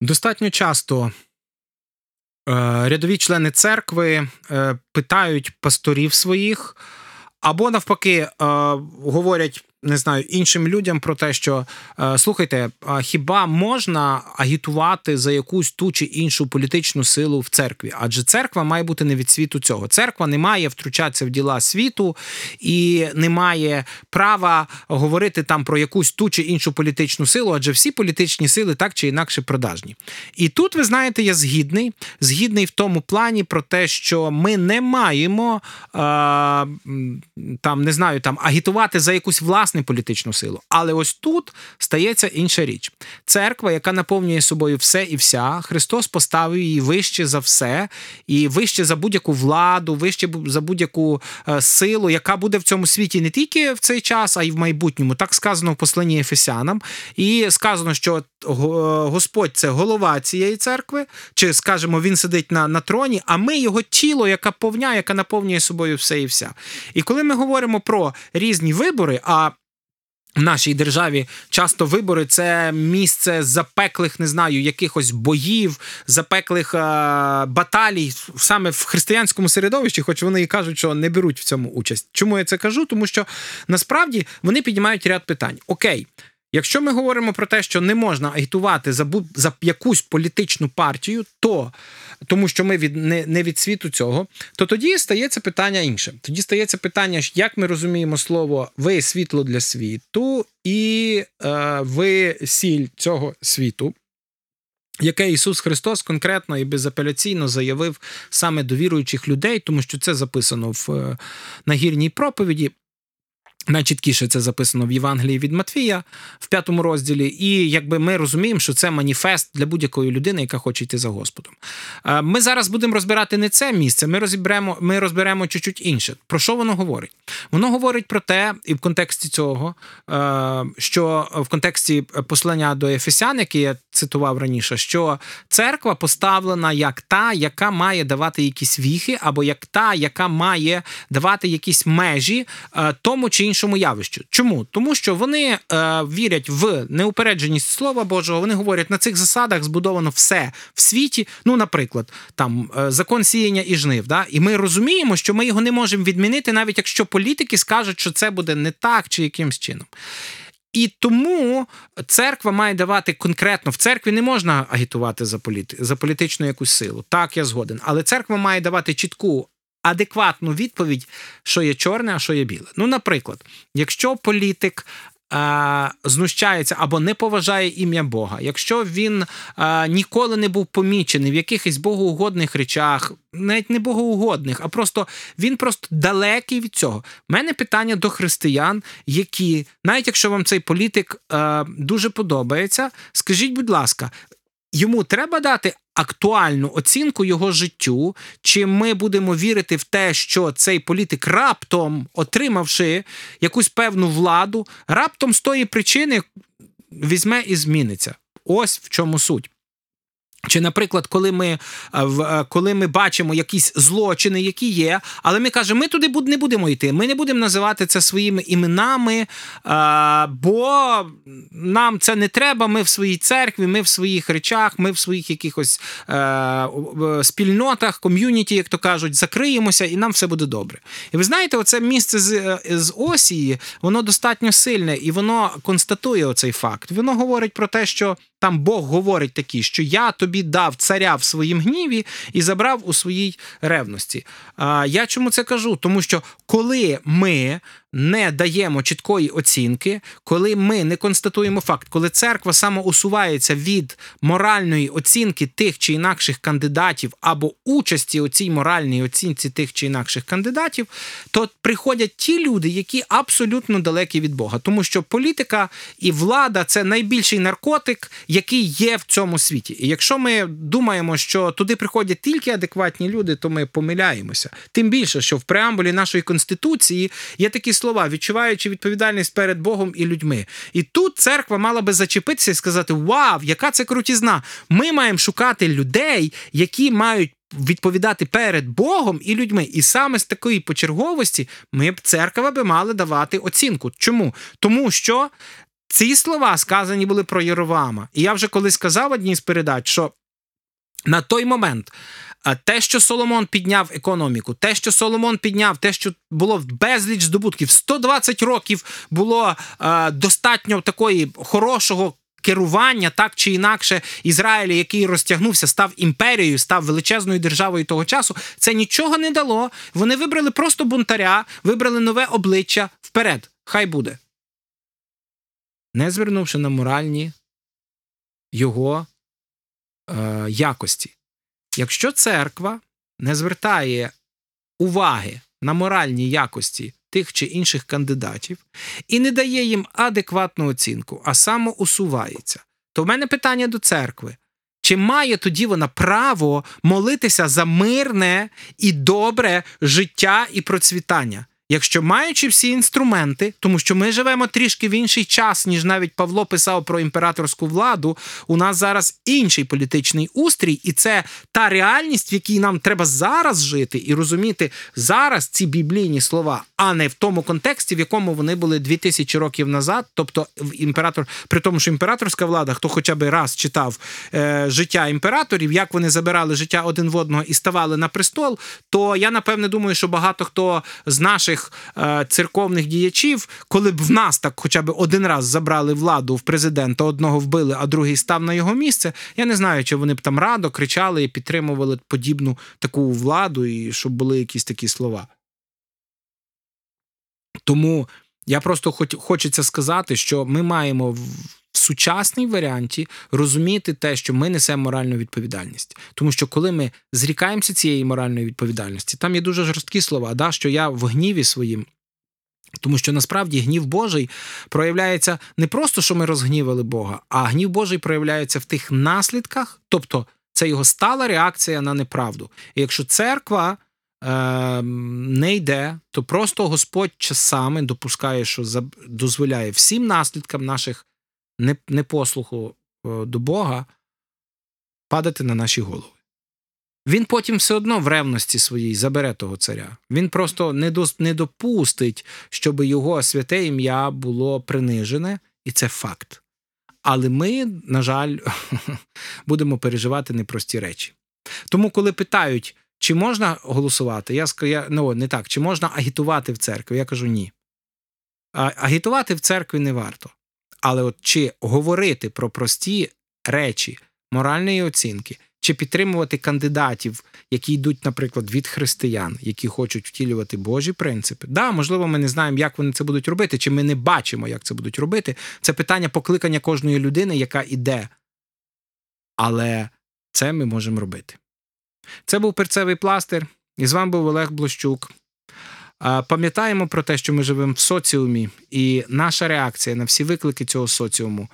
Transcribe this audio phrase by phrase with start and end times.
[0.00, 1.12] Достатньо часто е,
[2.88, 6.76] рядові члени церкви е, питають пасторів своїх,
[7.40, 8.30] або навпаки е,
[9.02, 11.66] говорять не знаю іншим людям про те, що
[12.00, 12.70] е, слухайте,
[13.02, 17.92] хіба можна агітувати за якусь ту чи іншу політичну силу в церкві?
[18.00, 19.88] Адже церква має бути не від світу цього.
[19.88, 22.16] Церква не має втручатися в діла світу
[22.60, 27.90] і не має права говорити там про якусь ту чи іншу політичну силу, адже всі
[27.90, 29.96] політичні сили так чи інакше продажні.
[30.36, 34.80] І тут ви знаєте, я згідний, згідний в тому плані про те, що ми не
[34.80, 35.62] маємо
[35.94, 35.98] е,
[37.60, 40.60] там не знаю, там агітувати за якусь власну власне політичну силу.
[40.68, 42.92] Але ось тут стається інша річ.
[43.26, 47.88] Церква, яка наповнює собою все і вся, Христос поставив її вище за все,
[48.26, 53.20] і вище за будь-яку владу, вище за будь-яку е, силу, яка буде в цьому світі
[53.20, 55.14] не тільки в цей час, а й в майбутньому.
[55.14, 56.82] Так сказано в посланні Ефесянам.
[57.16, 58.22] І сказано, що е,
[59.10, 63.82] Господь це голова цієї церкви, чи скажемо, він сидить на на троні, а ми його
[63.82, 66.54] тіло, яка повня, яка наповнює собою все і вся.
[66.94, 69.50] І коли ми говоримо про різні вибори, а
[70.36, 76.78] в нашій державі часто вибори це місце запеклих, не знаю, якихось боїв, запеклих е-
[77.46, 82.08] баталій саме в християнському середовищі, хоч вони і кажуть, що не беруть в цьому участь.
[82.12, 82.86] Чому я це кажу?
[82.86, 83.26] Тому що
[83.68, 85.58] насправді вони піднімають ряд питань.
[85.66, 86.06] Окей,
[86.52, 91.72] якщо ми говоримо про те, що не можна агітувати за за якусь політичну партію, то
[92.26, 96.14] тому що ми від не, не від світу цього, то тоді стається питання інше.
[96.20, 102.86] Тоді стається питання, як ми розуміємо слово ви світло для світу, і е, ви сіль
[102.96, 103.94] цього світу.
[105.00, 110.70] Яке Ісус Христос конкретно і безапеляційно заявив саме до віруючих людей, тому що це записано
[110.70, 111.18] в е,
[111.66, 112.70] нагірній проповіді.
[113.70, 116.04] Найчіткіше це записано в Євангелії від Матвія
[116.38, 120.84] в п'ятому розділі, і якби ми розуміємо, що це маніфест для будь-якої людини, яка хоче
[120.84, 121.54] йти за Господом.
[122.04, 126.14] Е, ми зараз будемо розбирати не це місце, ми розберемо ми розберемо чуть-чуть інше.
[126.26, 127.12] Про що воно говорить?
[127.50, 129.74] Воно говорить про те, і в контексті цього,
[130.10, 135.18] е, що в контексті послання до Ефесян, яке я цитував раніше, що
[135.48, 141.48] церква поставлена як та, яка має давати якісь віхи, або як та, яка має давати
[141.48, 142.46] якісь межі
[142.76, 144.24] е, тому чи іншому явищу.
[144.30, 144.64] Чому?
[144.64, 150.10] Тому що вони е, вірять в неупередженість Слова Божого, вони говорять, на цих засадах збудовано
[150.10, 151.28] все в світі.
[151.44, 154.06] Ну, наприклад, там е, закон сіяння і жнив.
[154.06, 154.26] Да?
[154.30, 158.30] І ми розуміємо, що ми його не можемо відмінити, навіть якщо політики скажуть, що це
[158.30, 159.86] буде не так чи якимсь чином.
[160.72, 161.66] І тому
[162.06, 167.04] церква має давати конкретно в церкві не можна агітувати за політи, за політичну якусь силу.
[167.08, 167.80] Так, я згоден.
[167.84, 169.48] Але церква має давати чітку
[169.82, 171.08] адекватну відповідь,
[171.42, 172.66] що є чорне, а що є біле.
[172.76, 174.86] Ну, наприклад, якщо політик.
[176.04, 179.24] Знущається або не поважає ім'я Бога, якщо він
[179.56, 185.06] а, ніколи не був помічений в якихось богоугодних речах, навіть не богоугодних, а просто
[185.38, 186.98] він просто далекий від цього.
[186.98, 193.52] У мене питання до християн, які, навіть якщо вам цей політик а, дуже подобається, скажіть,
[193.52, 194.10] будь ласка,
[194.72, 200.78] йому треба дати актуальну оцінку його життю, чи ми будемо вірити в те, що цей
[200.78, 203.04] політик раптом, отримавши
[203.40, 206.22] якусь певну владу, раптом з тої причини
[206.92, 208.14] візьме і зміниться.
[208.44, 209.50] Ось в чому суть.
[210.48, 211.58] Чи, наприклад, коли ми е,
[212.04, 216.68] е, коли ми бачимо якісь злочини, які є, але ми кажемо, ми туди не будемо
[216.68, 219.26] йти, ми не будемо називати це своїми іменами, е,
[220.26, 221.06] бо
[221.52, 222.66] нам це не треба.
[222.66, 225.80] Ми в своїй церкві, ми в своїх речах, ми в своїх якихось
[227.22, 230.78] спільнотах, ком'юніті, як то кажуть, закриємося, і нам все буде добре.
[231.12, 236.52] І ви знаєте, оце місце з з осії, воно достатньо сильне і воно констатує оцей
[236.52, 236.90] факт.
[236.90, 241.22] Воно говорить про те, що там Бог говорить такі, що я тобі дав царя в
[241.22, 244.26] своїм гніві і забрав у своїй ревності.
[244.56, 245.76] А я чому це кажу?
[245.76, 247.60] Тому що коли ми
[247.92, 255.46] не даємо чіткої оцінки, коли ми не констатуємо факт, коли церква самоусувається від моральної оцінки
[255.46, 260.86] тих чи інакших кандидатів або участі у цій моральній оцінці тих чи інакших кандидатів,
[261.30, 266.84] то приходять ті люди, які абсолютно далекі від Бога, тому що політика і влада це
[266.84, 269.76] найбільший наркотик, який є в цьому світі.
[269.78, 274.50] І якщо ми думаємо, що туди приходять тільки адекватні люди, то ми помиляємося.
[274.72, 280.06] Тим більше, що в преамбулі нашої конституції є такі слова, відчуваючи відповідальність перед Богом і
[280.06, 280.46] людьми.
[280.72, 284.42] І тут церква мала би зачепитися і сказати: Вау, яка це крутізна!
[284.68, 287.32] Ми маємо шукати людей, які мають.
[287.68, 292.94] Відповідати перед Богом і людьми, і саме з такої почерговості ми б церква би мали
[292.94, 293.90] давати оцінку.
[293.98, 294.34] Чому?
[294.60, 295.30] Тому що
[295.90, 298.08] ці слова сказані були про Єровама.
[298.12, 300.12] І я вже колись сказав одній з передач, що
[301.04, 301.92] на той момент
[302.64, 308.42] те, що Соломон підняв економіку, те, що Соломон підняв, те, що було безліч здобутків, 120
[308.42, 312.14] років було е, достатньо такої хорошого.
[312.42, 318.36] Керування так чи інакше Ізраїль, який розтягнувся, став імперією, став величезною державою того часу.
[318.58, 319.70] Це нічого не дало.
[319.94, 323.50] Вони вибрали просто бунтаря, вибрали нове обличчя вперед.
[323.64, 324.18] Хай буде.
[325.94, 327.32] Не звернувши на моральні
[328.52, 329.06] його
[330.10, 331.14] е, якості.
[331.76, 332.80] Якщо церква
[333.18, 334.10] не звертає
[334.78, 338.58] уваги на моральні якості тих чи інших кандидатів
[339.08, 344.36] і не дає їм адекватну оцінку, а самоусувається, то в мене питання до церкви.
[344.82, 351.46] Чи має тоді вона право молитися за мирне і добре життя і процвітання?
[351.72, 356.46] Якщо маючи всі інструменти, тому що ми живемо трішки в інший час, ніж навіть Павло
[356.46, 362.34] писав про імператорську владу, у нас зараз інший політичний устрій, і це та реальність, в
[362.34, 367.42] якій нам треба зараз жити і розуміти зараз ці біблійні слова, а не в тому
[367.42, 370.06] контексті, в якому вони були 2000 років назад.
[370.14, 373.98] Тобто, імператор, при тому, що імператорська влада, хто хоча б раз читав
[374.34, 378.58] е, життя імператорів, як вони забирали життя один в одного і ставали на престол,
[378.90, 384.00] то я напевне думаю, що багато хто з наших наших е, церковних діячів, коли б
[384.00, 388.16] в нас так хоча б один раз забрали владу в президента, одного вбили, а другий
[388.16, 389.12] став на його місце.
[389.36, 393.92] Я не знаю, чи вони б там радо кричали і підтримували подібну таку владу, і
[393.92, 395.26] щоб були якісь такі слова.
[397.64, 398.08] Тому
[398.50, 401.18] я просто хоч, хочеться сказати, що ми маємо в
[401.72, 405.96] сучасній варіанті розуміти те, що ми несемо моральну відповідальність.
[406.14, 410.68] Тому що коли ми зрікаємося цієї моральної відповідальності, там є дуже жорсткі слова, да, що
[410.68, 411.86] я в гніві своїм.
[412.80, 414.30] Тому що насправді гнів Божий
[414.68, 420.26] проявляється не просто, що ми розгнівали Бога, а гнів Божий проявляється в тих наслідках, тобто
[420.52, 422.50] це його стала реакція на неправду.
[422.74, 423.76] І якщо церква
[424.22, 428.64] не йде, то просто Господь часами допускає, що
[429.08, 431.06] дозволяє всім наслідкам наших
[431.88, 432.74] непослуху
[433.06, 433.86] е, до Бога
[435.08, 436.12] падати на наші голови.
[437.06, 439.96] Він потім все одно в ревності своїй забере того царя.
[440.10, 440.72] Він просто
[441.18, 446.42] не допустить, щоб його святе ім'я було принижене, і це факт.
[447.02, 448.38] Але ми, на жаль,
[449.46, 451.12] будемо переживати непрості речі.
[451.68, 456.58] Тому, коли питають, чи можна голосувати, я скажу, ну не так, чи можна агітувати в
[456.58, 457.52] церкві, я кажу ні.
[458.52, 460.30] А, агітувати в церкві не варто.
[460.80, 463.10] Але от чи говорити про прості
[463.44, 463.98] речі
[464.32, 471.46] моральної оцінки, чи підтримувати кандидатів, які йдуть, наприклад, від християн, які хочуть втілювати Божі принципи,
[471.50, 474.64] да, можливо, ми не знаємо, як вони це будуть робити, чи ми не бачимо, як
[474.64, 475.36] це будуть робити.
[475.60, 478.08] Це питання покликання кожної людини, яка іде.
[479.36, 479.88] Але
[480.32, 481.36] це ми можемо робити.
[482.26, 485.12] Це був перцевий пластир, і з вами був Олег Блощук.
[486.28, 490.88] Пам'ятаємо про те, що ми живемо в соціумі, і наша реакція на всі виклики цього
[490.88, 491.48] соціуму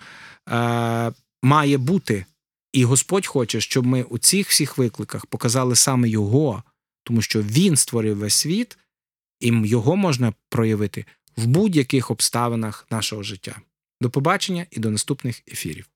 [1.43, 2.25] має бути.
[2.73, 6.63] І Господь хоче, щоб ми у цих всіх викликах показали саме Його,
[7.05, 8.79] тому що Він створив весь світ,
[9.41, 11.05] і його можна проявити
[11.37, 13.61] в будь-яких обставинах нашого життя.
[14.01, 15.87] До побачення і до наступних ефірів.